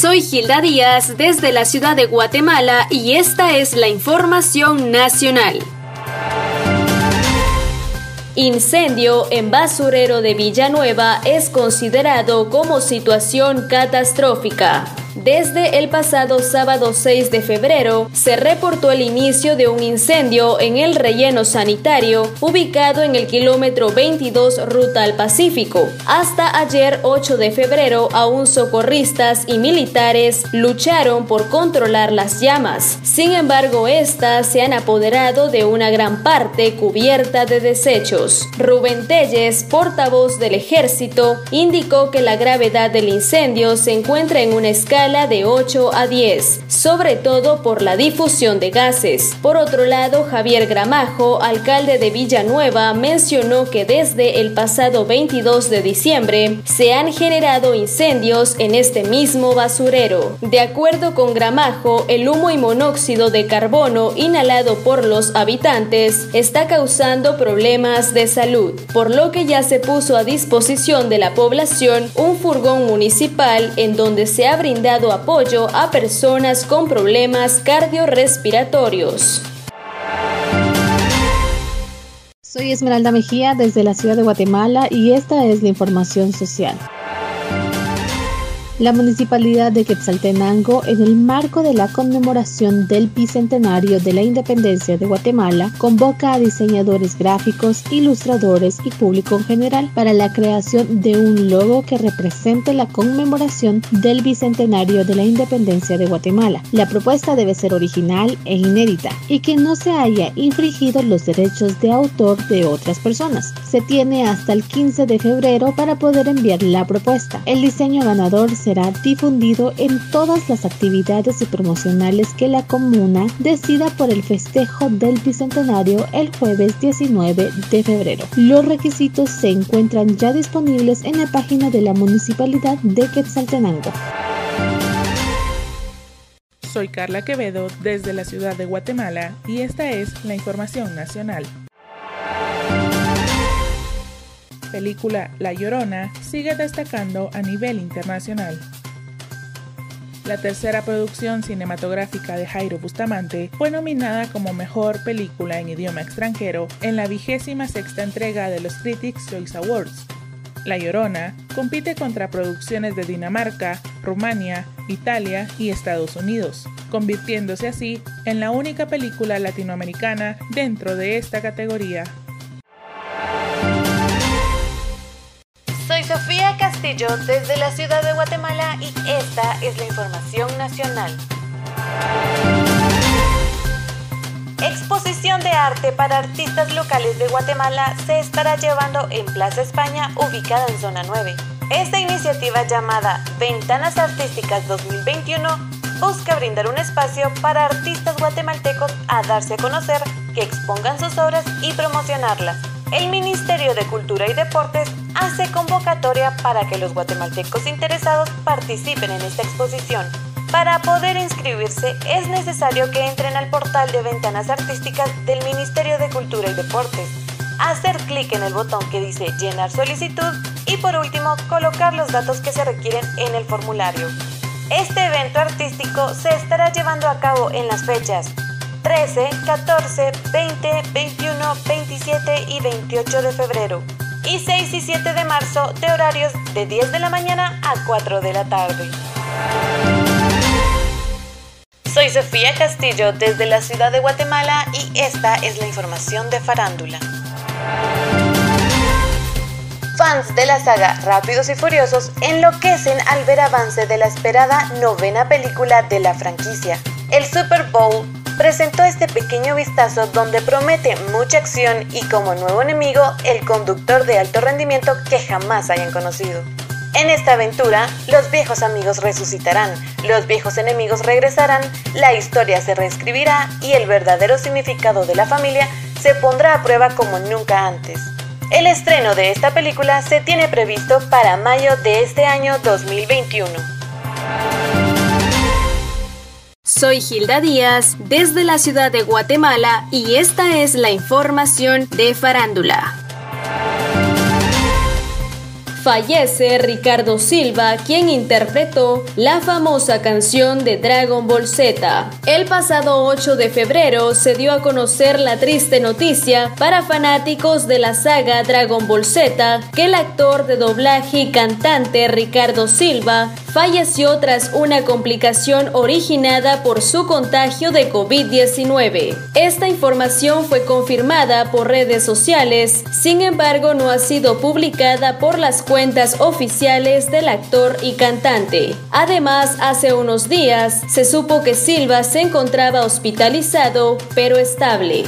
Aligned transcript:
Soy 0.00 0.22
Gilda 0.22 0.62
Díaz 0.62 1.18
desde 1.18 1.52
la 1.52 1.66
ciudad 1.66 1.94
de 1.94 2.06
Guatemala 2.06 2.86
y 2.88 3.16
esta 3.16 3.58
es 3.58 3.76
la 3.76 3.86
información 3.86 4.90
nacional. 4.90 5.58
Incendio 8.34 9.26
en 9.30 9.50
basurero 9.50 10.22
de 10.22 10.32
Villanueva 10.32 11.20
es 11.26 11.50
considerado 11.50 12.48
como 12.48 12.80
situación 12.80 13.68
catastrófica. 13.68 14.86
Desde 15.16 15.78
el 15.78 15.88
pasado 15.88 16.38
sábado 16.38 16.92
6 16.94 17.32
de 17.32 17.42
febrero 17.42 18.08
se 18.12 18.36
reportó 18.36 18.92
el 18.92 19.00
inicio 19.00 19.56
de 19.56 19.66
un 19.66 19.82
incendio 19.82 20.60
en 20.60 20.76
el 20.76 20.94
relleno 20.94 21.44
sanitario 21.44 22.30
ubicado 22.40 23.02
en 23.02 23.16
el 23.16 23.26
kilómetro 23.26 23.90
22 23.90 24.68
ruta 24.68 25.02
al 25.02 25.14
Pacífico. 25.14 25.88
Hasta 26.06 26.56
ayer 26.56 27.00
8 27.02 27.38
de 27.38 27.50
febrero 27.50 28.08
aún 28.12 28.46
socorristas 28.46 29.42
y 29.48 29.58
militares 29.58 30.44
lucharon 30.52 31.26
por 31.26 31.48
controlar 31.48 32.12
las 32.12 32.40
llamas. 32.40 33.00
Sin 33.02 33.32
embargo, 33.32 33.88
estas 33.88 34.46
se 34.46 34.62
han 34.62 34.72
apoderado 34.72 35.48
de 35.48 35.64
una 35.64 35.90
gran 35.90 36.22
parte 36.22 36.74
cubierta 36.74 37.46
de 37.46 37.58
desechos. 37.58 38.46
Rubén 38.56 39.08
Telles, 39.08 39.64
portavoz 39.64 40.38
del 40.38 40.54
ejército, 40.54 41.36
indicó 41.50 42.12
que 42.12 42.22
la 42.22 42.36
gravedad 42.36 42.92
del 42.92 43.08
incendio 43.08 43.76
se 43.76 43.92
encuentra 43.92 44.40
en 44.40 44.52
una 44.52 44.68
escala 44.68 44.99
de 45.00 45.46
8 45.46 45.94
a 45.94 46.06
10, 46.06 46.60
sobre 46.68 47.16
todo 47.16 47.62
por 47.62 47.80
la 47.80 47.96
difusión 47.96 48.60
de 48.60 48.68
gases. 48.68 49.34
Por 49.40 49.56
otro 49.56 49.86
lado, 49.86 50.26
Javier 50.30 50.66
Gramajo, 50.66 51.40
alcalde 51.40 51.96
de 51.96 52.10
Villanueva, 52.10 52.92
mencionó 52.92 53.64
que 53.64 53.86
desde 53.86 54.40
el 54.40 54.52
pasado 54.52 55.06
22 55.06 55.70
de 55.70 55.80
diciembre 55.80 56.58
se 56.64 56.92
han 56.92 57.14
generado 57.14 57.74
incendios 57.74 58.56
en 58.58 58.74
este 58.74 59.04
mismo 59.04 59.54
basurero. 59.54 60.36
De 60.42 60.60
acuerdo 60.60 61.14
con 61.14 61.32
Gramajo, 61.32 62.04
el 62.08 62.28
humo 62.28 62.50
y 62.50 62.58
monóxido 62.58 63.30
de 63.30 63.46
carbono 63.46 64.12
inhalado 64.16 64.74
por 64.84 65.06
los 65.06 65.34
habitantes 65.34 66.28
está 66.34 66.66
causando 66.66 67.38
problemas 67.38 68.12
de 68.12 68.26
salud, 68.26 68.78
por 68.92 69.08
lo 69.14 69.32
que 69.32 69.46
ya 69.46 69.62
se 69.62 69.80
puso 69.80 70.18
a 70.18 70.24
disposición 70.24 71.08
de 71.08 71.16
la 71.16 71.32
población 71.32 72.10
un 72.16 72.36
furgón 72.36 72.84
municipal 72.84 73.72
en 73.76 73.96
donde 73.96 74.26
se 74.26 74.46
ha 74.46 74.56
brindado 74.56 74.89
apoyo 74.90 75.68
a 75.72 75.90
personas 75.90 76.66
con 76.66 76.88
problemas 76.88 77.60
cardiorrespiratorios. 77.64 79.42
Soy 82.42 82.72
Esmeralda 82.72 83.12
Mejía 83.12 83.54
desde 83.54 83.84
la 83.84 83.94
ciudad 83.94 84.16
de 84.16 84.24
Guatemala 84.24 84.88
y 84.90 85.12
esta 85.12 85.44
es 85.44 85.62
la 85.62 85.68
información 85.68 86.32
social. 86.32 86.76
La 88.80 88.94
Municipalidad 88.94 89.72
de 89.72 89.84
Quetzaltenango, 89.84 90.82
en 90.86 91.02
el 91.02 91.14
marco 91.14 91.62
de 91.62 91.74
la 91.74 91.88
conmemoración 91.88 92.88
del 92.88 93.08
Bicentenario 93.08 94.00
de 94.00 94.14
la 94.14 94.22
Independencia 94.22 94.96
de 94.96 95.04
Guatemala, 95.04 95.70
convoca 95.76 96.32
a 96.32 96.38
diseñadores 96.38 97.18
gráficos, 97.18 97.84
ilustradores 97.90 98.78
y 98.82 98.88
público 98.88 99.36
en 99.36 99.44
general 99.44 99.90
para 99.94 100.14
la 100.14 100.32
creación 100.32 101.02
de 101.02 101.14
un 101.22 101.50
logo 101.50 101.82
que 101.82 101.98
represente 101.98 102.72
la 102.72 102.86
conmemoración 102.86 103.82
del 104.00 104.22
Bicentenario 104.22 105.04
de 105.04 105.14
la 105.14 105.24
Independencia 105.24 105.98
de 105.98 106.06
Guatemala. 106.06 106.62
La 106.72 106.88
propuesta 106.88 107.36
debe 107.36 107.54
ser 107.54 107.74
original 107.74 108.38
e 108.46 108.56
inédita 108.56 109.10
y 109.28 109.40
que 109.40 109.56
no 109.56 109.76
se 109.76 109.90
haya 109.90 110.32
infringido 110.36 111.02
los 111.02 111.26
derechos 111.26 111.78
de 111.82 111.92
autor 111.92 112.38
de 112.48 112.64
otras 112.64 112.98
personas. 112.98 113.52
Se 113.70 113.82
tiene 113.82 114.26
hasta 114.26 114.54
el 114.54 114.62
15 114.62 115.04
de 115.04 115.18
febrero 115.18 115.74
para 115.76 115.96
poder 115.96 116.28
enviar 116.28 116.62
la 116.62 116.86
propuesta. 116.86 117.42
El 117.44 117.60
diseño 117.60 118.02
ganador 118.02 118.56
se 118.56 118.69
será 118.70 118.92
difundido 119.02 119.72
en 119.78 119.98
todas 120.12 120.48
las 120.48 120.64
actividades 120.64 121.42
y 121.42 121.44
promocionales 121.44 122.32
que 122.34 122.46
la 122.46 122.64
comuna 122.64 123.26
decida 123.40 123.90
por 123.90 124.10
el 124.10 124.22
festejo 124.22 124.88
del 124.88 125.18
Bicentenario 125.18 126.06
el 126.12 126.30
jueves 126.36 126.78
19 126.78 127.50
de 127.68 127.82
febrero. 127.82 128.24
Los 128.36 128.64
requisitos 128.64 129.28
se 129.28 129.48
encuentran 129.50 130.16
ya 130.16 130.32
disponibles 130.32 131.02
en 131.02 131.18
la 131.18 131.26
página 131.26 131.68
de 131.68 131.82
la 131.82 131.94
Municipalidad 131.94 132.78
de 132.84 133.10
Quetzaltenango. 133.10 133.92
Soy 136.72 136.86
Carla 136.86 137.22
Quevedo 137.22 137.66
desde 137.82 138.12
la 138.12 138.24
ciudad 138.24 138.54
de 138.54 138.66
Guatemala 138.66 139.34
y 139.48 139.62
esta 139.62 139.90
es 139.90 140.24
la 140.24 140.36
información 140.36 140.94
nacional 140.94 141.44
película 144.70 145.30
La 145.38 145.52
Llorona 145.52 146.12
sigue 146.22 146.54
destacando 146.54 147.30
a 147.32 147.42
nivel 147.42 147.78
internacional. 147.78 148.58
La 150.24 150.36
tercera 150.36 150.82
producción 150.82 151.42
cinematográfica 151.42 152.36
de 152.36 152.46
Jairo 152.46 152.78
Bustamante 152.78 153.50
fue 153.58 153.70
nominada 153.70 154.26
como 154.30 154.52
Mejor 154.52 155.02
Película 155.02 155.58
en 155.58 155.70
Idioma 155.70 156.02
Extranjero 156.02 156.68
en 156.82 156.94
la 156.94 157.06
vigésima 157.06 157.66
sexta 157.66 158.02
entrega 158.02 158.48
de 158.48 158.60
los 158.60 158.74
Critics' 158.74 159.28
Choice 159.28 159.56
Awards. 159.56 160.06
La 160.64 160.76
Llorona 160.76 161.34
compite 161.54 161.94
contra 161.94 162.28
producciones 162.28 162.94
de 162.94 163.04
Dinamarca, 163.04 163.80
Rumania, 164.02 164.66
Italia 164.88 165.48
y 165.58 165.70
Estados 165.70 166.16
Unidos, 166.16 166.68
convirtiéndose 166.90 167.68
así 167.68 168.02
en 168.26 168.40
la 168.40 168.50
única 168.50 168.86
película 168.86 169.38
latinoamericana 169.38 170.36
dentro 170.50 170.96
de 170.96 171.16
esta 171.16 171.40
categoría. 171.40 172.04
Desde 176.82 177.58
la 177.58 177.70
ciudad 177.70 178.02
de 178.02 178.14
Guatemala 178.14 178.78
y 178.80 178.86
esta 179.06 179.52
es 179.60 179.76
la 179.76 179.84
información 179.84 180.48
nacional. 180.56 181.14
Exposición 184.62 185.42
de 185.42 185.50
arte 185.50 185.92
para 185.92 186.18
artistas 186.18 186.72
locales 186.72 187.18
de 187.18 187.28
Guatemala 187.28 187.94
se 188.06 188.18
estará 188.18 188.56
llevando 188.56 189.08
en 189.10 189.26
Plaza 189.26 189.60
España, 189.60 190.10
ubicada 190.16 190.64
en 190.68 190.80
Zona 190.80 191.02
9. 191.02 191.36
Esta 191.70 192.00
iniciativa 192.00 192.62
llamada 192.66 193.22
Ventanas 193.38 193.98
Artísticas 193.98 194.66
2021 194.66 195.48
busca 196.00 196.36
brindar 196.36 196.66
un 196.66 196.78
espacio 196.78 197.30
para 197.42 197.66
artistas 197.66 198.16
guatemaltecos 198.16 198.90
a 199.06 199.20
darse 199.22 199.54
a 199.54 199.58
conocer, 199.58 200.02
que 200.34 200.44
expongan 200.44 200.98
sus 200.98 201.18
obras 201.18 201.44
y 201.60 201.74
promocionarlas. 201.74 202.69
El 202.92 203.08
Ministerio 203.08 203.72
de 203.74 203.86
Cultura 203.86 204.28
y 204.28 204.32
Deportes 204.32 204.90
hace 205.14 205.50
convocatoria 205.52 206.36
para 206.42 206.66
que 206.68 206.76
los 206.76 206.92
guatemaltecos 206.92 207.66
interesados 207.66 208.28
participen 208.42 209.12
en 209.12 209.22
esta 209.22 209.42
exposición. 209.42 210.04
Para 210.50 210.80
poder 210.80 211.16
inscribirse 211.16 211.96
es 212.08 212.26
necesario 212.26 212.90
que 212.90 213.06
entren 213.06 213.36
al 213.36 213.48
portal 213.48 213.92
de 213.92 214.02
ventanas 214.02 214.50
artísticas 214.50 215.08
del 215.24 215.42
Ministerio 215.44 215.98
de 215.98 216.10
Cultura 216.10 216.50
y 216.50 216.54
Deportes, 216.54 217.08
hacer 217.60 217.96
clic 218.08 218.32
en 218.34 218.42
el 218.42 218.54
botón 218.54 218.84
que 218.90 219.00
dice 219.00 219.32
llenar 219.38 219.70
solicitud 219.70 220.34
y 220.66 220.76
por 220.78 220.96
último 220.96 221.36
colocar 221.48 221.94
los 221.94 222.10
datos 222.10 222.40
que 222.40 222.50
se 222.50 222.64
requieren 222.64 223.04
en 223.18 223.36
el 223.36 223.44
formulario. 223.44 224.08
Este 224.68 225.04
evento 225.04 225.38
artístico 225.38 226.12
se 226.14 226.34
estará 226.34 226.72
llevando 226.72 227.08
a 227.08 227.20
cabo 227.20 227.52
en 227.52 227.68
las 227.68 227.86
fechas 227.86 228.34
13, 228.82 229.28
14, 229.46 230.12
20, 230.32 230.82
21, 230.92 231.54
27 231.66 232.44
y 232.48 232.60
28 232.60 233.22
de 233.22 233.32
febrero 233.32 233.82
y 234.24 234.38
6 234.38 234.72
y 234.74 234.80
7 234.80 235.12
de 235.12 235.24
marzo 235.24 235.72
de 235.80 235.92
horarios 235.92 236.32
de 236.54 236.66
10 236.66 236.92
de 236.92 236.98
la 236.98 237.10
mañana 237.10 237.60
a 237.62 237.74
4 237.86 238.20
de 238.20 238.32
la 238.32 238.44
tarde. 238.44 238.90
Soy 241.92 242.08
Sofía 242.08 242.54
Castillo 242.54 243.12
desde 243.12 243.46
la 243.46 243.60
ciudad 243.60 243.92
de 243.92 244.00
Guatemala 244.00 244.64
y 244.72 245.00
esta 245.00 245.34
es 245.36 245.58
la 245.58 245.66
información 245.66 246.30
de 246.30 246.40
farándula. 246.40 246.98
Fans 249.96 250.34
de 250.34 250.46
la 250.46 250.58
saga 250.64 250.94
Rápidos 251.04 251.50
y 251.50 251.54
Furiosos 251.54 252.12
enloquecen 252.22 252.98
al 253.08 253.24
ver 253.24 253.40
avance 253.40 253.86
de 253.86 253.98
la 253.98 254.06
esperada 254.06 254.70
novena 254.80 255.28
película 255.28 255.82
de 255.82 256.00
la 256.00 256.14
franquicia. 256.14 256.78
El 257.10 257.26
Super 257.26 257.64
Bowl 257.64 258.06
presentó 258.40 258.84
este 258.84 259.06
pequeño 259.06 259.54
vistazo 259.54 260.06
donde 260.06 260.40
promete 260.40 260.96
mucha 261.12 261.36
acción 261.36 261.86
y 261.92 262.08
como 262.08 262.34
nuevo 262.34 262.62
enemigo 262.62 263.02
el 263.26 263.44
conductor 263.44 264.06
de 264.06 264.18
alto 264.18 264.40
rendimiento 264.40 264.96
que 265.10 265.18
jamás 265.18 265.68
hayan 265.68 265.92
conocido. 265.92 266.42
En 266.94 267.10
esta 267.10 267.34
aventura, 267.34 267.86
los 268.08 268.30
viejos 268.30 268.62
amigos 268.62 269.02
resucitarán, 269.02 269.74
los 270.04 270.26
viejos 270.26 270.56
enemigos 270.56 271.04
regresarán, 271.04 271.60
la 271.92 272.14
historia 272.14 272.62
se 272.62 272.74
reescribirá 272.74 273.50
y 273.60 273.72
el 273.72 273.86
verdadero 273.86 274.38
significado 274.38 275.04
de 275.04 275.16
la 275.16 275.26
familia 275.26 275.68
se 276.00 276.14
pondrá 276.14 276.54
a 276.54 276.62
prueba 276.62 276.88
como 276.96 277.18
nunca 277.18 277.66
antes. 277.66 278.00
El 278.52 278.66
estreno 278.66 279.14
de 279.14 279.32
esta 279.32 279.50
película 279.50 280.00
se 280.00 280.22
tiene 280.22 280.48
previsto 280.48 280.98
para 281.10 281.36
mayo 281.36 281.76
de 281.76 282.02
este 282.02 282.24
año 282.24 282.58
2021. 282.64 283.50
Soy 286.70 287.00
Gilda 287.00 287.40
Díaz 287.40 287.96
desde 287.98 288.44
la 288.44 288.56
ciudad 288.56 288.92
de 288.92 289.02
Guatemala 289.02 289.88
y 289.90 290.14
esta 290.14 290.58
es 290.58 290.76
la 290.76 290.92
información 290.92 291.88
de 291.90 292.14
farándula. 292.14 292.94
Fallece 295.82 296.58
Ricardo 296.58 297.18
Silva, 297.18 297.76
quien 297.78 298.08
interpretó 298.10 299.02
la 299.16 299.40
famosa 299.40 300.02
canción 300.02 300.62
de 300.62 300.76
Dragon 300.76 301.26
Ball 301.26 301.48
Z. 301.48 302.10
El 302.26 302.44
pasado 302.44 303.04
8 303.04 303.36
de 303.36 303.48
febrero 303.48 304.14
se 304.14 304.34
dio 304.34 304.52
a 304.52 304.62
conocer 304.62 305.18
la 305.18 305.38
triste 305.38 305.80
noticia 305.80 306.52
para 306.58 306.82
fanáticos 306.82 307.66
de 307.66 307.78
la 307.78 307.94
saga 307.94 308.42
Dragon 308.42 308.86
Ball 308.86 309.04
Z 309.04 309.60
que 309.74 309.86
el 309.86 309.94
actor 309.94 310.46
de 310.46 310.56
doblaje 310.56 311.20
y 311.20 311.32
cantante 311.32 312.06
Ricardo 312.08 312.68
Silva 312.68 313.30
falleció 313.52 314.18
tras 314.18 314.52
una 314.54 314.82
complicación 314.84 315.70
originada 315.72 316.62
por 316.62 316.82
su 316.82 317.06
contagio 317.06 317.72
de 317.72 317.92
COVID-19. 317.92 319.16
Esta 319.34 319.68
información 319.68 320.44
fue 320.44 320.64
confirmada 320.64 321.50
por 321.50 321.68
redes 321.68 322.04
sociales, 322.04 322.84
sin 322.92 323.20
embargo 323.20 323.74
no 323.74 323.90
ha 323.90 323.98
sido 323.98 324.38
publicada 324.40 325.18
por 325.18 325.38
las 325.38 325.62
cuentas 325.62 326.20
oficiales 326.20 327.10
del 327.10 327.28
actor 327.28 327.76
y 327.82 327.94
cantante. 327.94 328.74
Además, 328.90 329.56
hace 329.60 329.92
unos 329.92 330.28
días 330.28 330.82
se 330.88 331.04
supo 331.04 331.42
que 331.42 331.54
Silva 331.54 332.02
se 332.04 332.20
encontraba 332.20 332.84
hospitalizado, 332.84 333.98
pero 334.14 334.36
estable. 334.36 335.04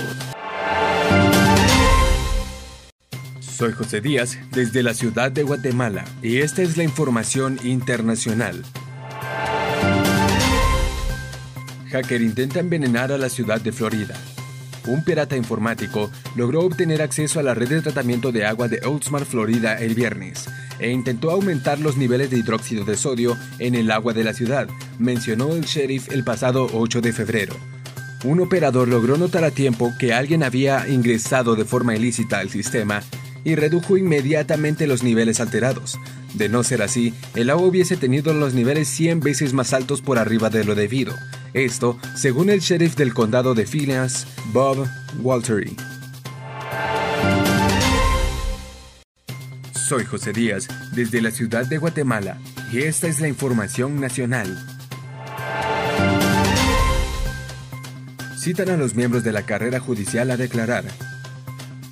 Soy 3.62 3.74
José 3.74 4.00
Díaz 4.00 4.38
desde 4.50 4.82
la 4.82 4.92
ciudad 4.92 5.30
de 5.30 5.44
Guatemala 5.44 6.04
y 6.20 6.38
esta 6.38 6.62
es 6.62 6.76
la 6.76 6.82
información 6.82 7.60
internacional. 7.62 8.60
Hacker 11.88 12.22
intenta 12.22 12.58
envenenar 12.58 13.12
a 13.12 13.18
la 13.18 13.28
ciudad 13.28 13.60
de 13.60 13.70
Florida. 13.70 14.16
Un 14.88 15.04
pirata 15.04 15.36
informático 15.36 16.10
logró 16.34 16.62
obtener 16.62 17.02
acceso 17.02 17.38
a 17.38 17.44
la 17.44 17.54
red 17.54 17.68
de 17.68 17.82
tratamiento 17.82 18.32
de 18.32 18.46
agua 18.46 18.66
de 18.66 18.84
Oldsmar, 18.84 19.24
Florida, 19.24 19.78
el 19.78 19.94
viernes 19.94 20.46
e 20.80 20.90
intentó 20.90 21.30
aumentar 21.30 21.78
los 21.78 21.96
niveles 21.96 22.30
de 22.30 22.38
hidróxido 22.38 22.84
de 22.84 22.96
sodio 22.96 23.38
en 23.60 23.76
el 23.76 23.92
agua 23.92 24.12
de 24.12 24.24
la 24.24 24.34
ciudad, 24.34 24.66
mencionó 24.98 25.52
el 25.52 25.62
sheriff 25.62 26.10
el 26.10 26.24
pasado 26.24 26.68
8 26.72 27.00
de 27.00 27.12
febrero. 27.12 27.54
Un 28.24 28.40
operador 28.40 28.88
logró 28.88 29.16
notar 29.18 29.44
a 29.44 29.52
tiempo 29.52 29.92
que 30.00 30.12
alguien 30.12 30.42
había 30.42 30.88
ingresado 30.88 31.54
de 31.54 31.64
forma 31.64 31.94
ilícita 31.94 32.40
al 32.40 32.50
sistema 32.50 33.04
y 33.44 33.54
redujo 33.54 33.96
inmediatamente 33.96 34.86
los 34.86 35.02
niveles 35.02 35.40
alterados. 35.40 35.98
De 36.34 36.48
no 36.48 36.62
ser 36.62 36.82
así, 36.82 37.14
el 37.34 37.50
agua 37.50 37.66
hubiese 37.66 37.96
tenido 37.96 38.32
los 38.32 38.54
niveles 38.54 38.88
100 38.88 39.20
veces 39.20 39.52
más 39.52 39.72
altos 39.72 40.00
por 40.00 40.18
arriba 40.18 40.50
de 40.50 40.64
lo 40.64 40.74
debido. 40.74 41.14
Esto, 41.52 41.98
según 42.16 42.48
el 42.50 42.60
sheriff 42.60 42.96
del 42.96 43.12
condado 43.12 43.54
de 43.54 43.66
Phileas, 43.66 44.26
Bob 44.52 44.86
Waltery. 45.20 45.76
Soy 49.88 50.04
José 50.06 50.32
Díaz, 50.32 50.68
desde 50.94 51.20
la 51.20 51.30
ciudad 51.30 51.66
de 51.66 51.76
Guatemala, 51.76 52.38
y 52.72 52.78
esta 52.78 53.08
es 53.08 53.20
la 53.20 53.28
información 53.28 54.00
nacional. 54.00 54.56
Citan 58.38 58.70
a 58.70 58.76
los 58.78 58.94
miembros 58.94 59.22
de 59.22 59.32
la 59.32 59.42
carrera 59.42 59.80
judicial 59.80 60.30
a 60.30 60.38
declarar. 60.38 60.84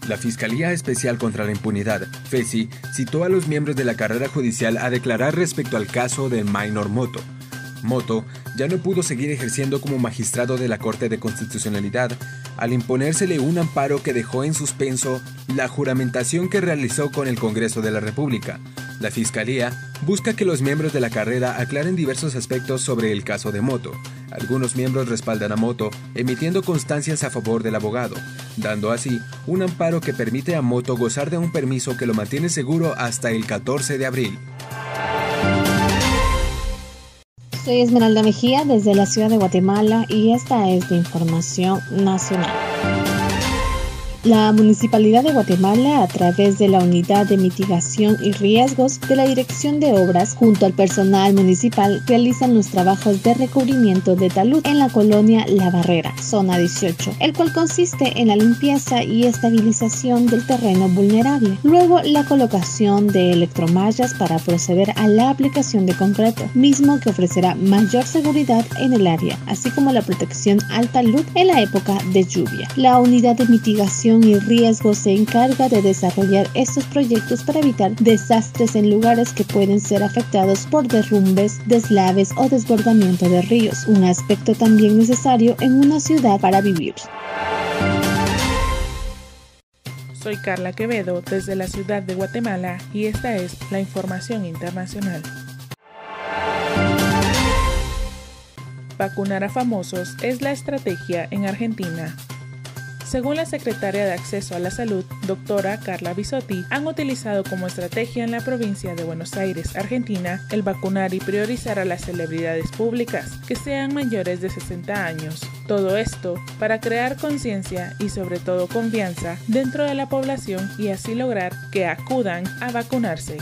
La 0.08 0.16
Fiscalía 0.16 0.72
Especial 0.72 1.18
contra 1.18 1.44
la 1.44 1.52
Impunidad, 1.52 2.06
FESI, 2.28 2.68
citó 2.94 3.24
a 3.24 3.28
los 3.28 3.46
miembros 3.46 3.76
de 3.76 3.84
la 3.84 3.94
carrera 3.94 4.28
judicial 4.28 4.76
a 4.78 4.90
declarar 4.90 5.36
respecto 5.36 5.76
al 5.76 5.86
caso 5.86 6.28
de 6.28 6.44
Minor 6.44 6.88
Moto. 6.88 7.20
Moto 7.82 8.24
ya 8.56 8.68
no 8.68 8.78
pudo 8.78 9.02
seguir 9.02 9.30
ejerciendo 9.30 9.80
como 9.80 9.98
magistrado 9.98 10.56
de 10.56 10.68
la 10.68 10.78
Corte 10.78 11.08
de 11.08 11.18
Constitucionalidad 11.18 12.12
al 12.56 12.72
imponérsele 12.72 13.38
un 13.38 13.58
amparo 13.58 14.02
que 14.02 14.12
dejó 14.12 14.44
en 14.44 14.52
suspenso 14.52 15.22
la 15.54 15.66
juramentación 15.68 16.50
que 16.50 16.60
realizó 16.60 17.10
con 17.10 17.26
el 17.26 17.38
Congreso 17.38 17.80
de 17.80 17.90
la 17.90 18.00
República. 18.00 18.60
La 19.00 19.10
Fiscalía 19.10 19.72
busca 20.02 20.34
que 20.34 20.44
los 20.44 20.60
miembros 20.60 20.92
de 20.92 21.00
la 21.00 21.08
carrera 21.08 21.58
aclaren 21.58 21.96
diversos 21.96 22.34
aspectos 22.34 22.82
sobre 22.82 23.12
el 23.12 23.24
caso 23.24 23.50
de 23.50 23.62
Moto. 23.62 23.92
Algunos 24.30 24.76
miembros 24.76 25.08
respaldan 25.08 25.52
a 25.52 25.56
Moto, 25.56 25.90
emitiendo 26.14 26.62
constancias 26.62 27.24
a 27.24 27.30
favor 27.30 27.62
del 27.62 27.74
abogado, 27.74 28.14
dando 28.56 28.92
así 28.92 29.18
un 29.46 29.62
amparo 29.62 30.00
que 30.00 30.14
permite 30.14 30.54
a 30.54 30.62
Moto 30.62 30.96
gozar 30.96 31.30
de 31.30 31.38
un 31.38 31.52
permiso 31.52 31.96
que 31.96 32.06
lo 32.06 32.14
mantiene 32.14 32.48
seguro 32.48 32.94
hasta 32.96 33.30
el 33.30 33.46
14 33.46 33.98
de 33.98 34.06
abril. 34.06 34.38
Soy 37.64 37.82
Esmeralda 37.82 38.22
Mejía 38.22 38.64
desde 38.64 38.94
la 38.94 39.04
ciudad 39.04 39.28
de 39.28 39.36
Guatemala 39.36 40.06
y 40.08 40.32
esta 40.32 40.70
es 40.70 40.90
la 40.90 40.96
información 40.96 41.80
nacional. 41.90 42.99
La 44.22 44.52
Municipalidad 44.52 45.24
de 45.24 45.32
Guatemala, 45.32 46.02
a 46.02 46.06
través 46.06 46.58
de 46.58 46.68
la 46.68 46.80
Unidad 46.80 47.24
de 47.26 47.38
Mitigación 47.38 48.18
y 48.22 48.32
Riesgos 48.32 49.00
de 49.00 49.16
la 49.16 49.24
Dirección 49.24 49.80
de 49.80 49.94
Obras, 49.94 50.34
junto 50.34 50.66
al 50.66 50.74
personal 50.74 51.32
municipal, 51.32 52.02
realizan 52.06 52.54
los 52.54 52.66
trabajos 52.66 53.22
de 53.22 53.32
recubrimiento 53.32 54.16
de 54.16 54.28
talud 54.28 54.60
en 54.66 54.78
la 54.78 54.90
colonia 54.90 55.46
La 55.48 55.70
Barrera, 55.70 56.12
zona 56.20 56.58
18, 56.58 57.14
el 57.20 57.32
cual 57.32 57.54
consiste 57.54 58.20
en 58.20 58.28
la 58.28 58.36
limpieza 58.36 59.02
y 59.02 59.24
estabilización 59.24 60.26
del 60.26 60.46
terreno 60.46 60.90
vulnerable. 60.90 61.56
Luego, 61.62 62.02
la 62.02 62.26
colocación 62.26 63.06
de 63.06 63.32
electromallas 63.32 64.12
para 64.12 64.38
proceder 64.38 64.92
a 64.96 65.08
la 65.08 65.30
aplicación 65.30 65.86
de 65.86 65.94
concreto, 65.94 66.42
mismo 66.52 67.00
que 67.00 67.08
ofrecerá 67.08 67.54
mayor 67.54 68.04
seguridad 68.04 68.66
en 68.78 68.92
el 68.92 69.06
área, 69.06 69.38
así 69.46 69.70
como 69.70 69.92
la 69.92 70.02
protección 70.02 70.58
al 70.68 70.88
talud 70.88 71.24
en 71.34 71.46
la 71.46 71.62
época 71.62 71.96
de 72.12 72.22
lluvia. 72.24 72.68
La 72.76 72.98
Unidad 72.98 73.36
de 73.36 73.46
Mitigación 73.46 74.09
y 74.18 74.38
Riesgo 74.38 74.94
se 74.94 75.12
encarga 75.12 75.68
de 75.68 75.82
desarrollar 75.82 76.48
estos 76.54 76.84
proyectos 76.86 77.44
para 77.44 77.60
evitar 77.60 77.94
desastres 77.96 78.74
en 78.74 78.90
lugares 78.90 79.32
que 79.32 79.44
pueden 79.44 79.80
ser 79.80 80.02
afectados 80.02 80.66
por 80.66 80.88
derrumbes, 80.88 81.60
deslaves 81.66 82.32
o 82.36 82.48
desbordamiento 82.48 83.28
de 83.28 83.42
ríos, 83.42 83.86
un 83.86 84.04
aspecto 84.04 84.54
también 84.54 84.98
necesario 84.98 85.56
en 85.60 85.74
una 85.74 86.00
ciudad 86.00 86.40
para 86.40 86.60
vivir. 86.60 86.94
Soy 90.12 90.36
Carla 90.36 90.72
Quevedo 90.72 91.22
desde 91.22 91.54
la 91.54 91.66
ciudad 91.66 92.02
de 92.02 92.14
Guatemala 92.14 92.78
y 92.92 93.06
esta 93.06 93.36
es 93.36 93.56
la 93.70 93.80
información 93.80 94.44
internacional. 94.44 95.22
Vacunar 98.98 99.44
a 99.44 99.48
famosos 99.48 100.14
es 100.20 100.42
la 100.42 100.50
estrategia 100.50 101.26
en 101.30 101.46
Argentina. 101.46 102.14
Según 103.10 103.34
la 103.34 103.44
secretaria 103.44 104.04
de 104.04 104.12
Acceso 104.12 104.54
a 104.54 104.60
la 104.60 104.70
Salud, 104.70 105.04
doctora 105.26 105.80
Carla 105.80 106.14
Bisotti, 106.14 106.64
han 106.70 106.86
utilizado 106.86 107.42
como 107.42 107.66
estrategia 107.66 108.22
en 108.22 108.30
la 108.30 108.40
provincia 108.40 108.94
de 108.94 109.02
Buenos 109.02 109.36
Aires, 109.36 109.74
Argentina, 109.74 110.46
el 110.52 110.62
vacunar 110.62 111.12
y 111.12 111.18
priorizar 111.18 111.80
a 111.80 111.84
las 111.84 112.02
celebridades 112.02 112.70
públicas 112.70 113.32
que 113.48 113.56
sean 113.56 113.94
mayores 113.94 114.40
de 114.40 114.48
60 114.48 115.04
años. 115.04 115.40
Todo 115.66 115.96
esto 115.96 116.36
para 116.60 116.78
crear 116.78 117.16
conciencia 117.16 117.96
y 117.98 118.10
sobre 118.10 118.38
todo 118.38 118.68
confianza 118.68 119.36
dentro 119.48 119.82
de 119.82 119.96
la 119.96 120.08
población 120.08 120.70
y 120.78 120.90
así 120.90 121.16
lograr 121.16 121.52
que 121.72 121.86
acudan 121.86 122.44
a 122.62 122.70
vacunarse. 122.70 123.38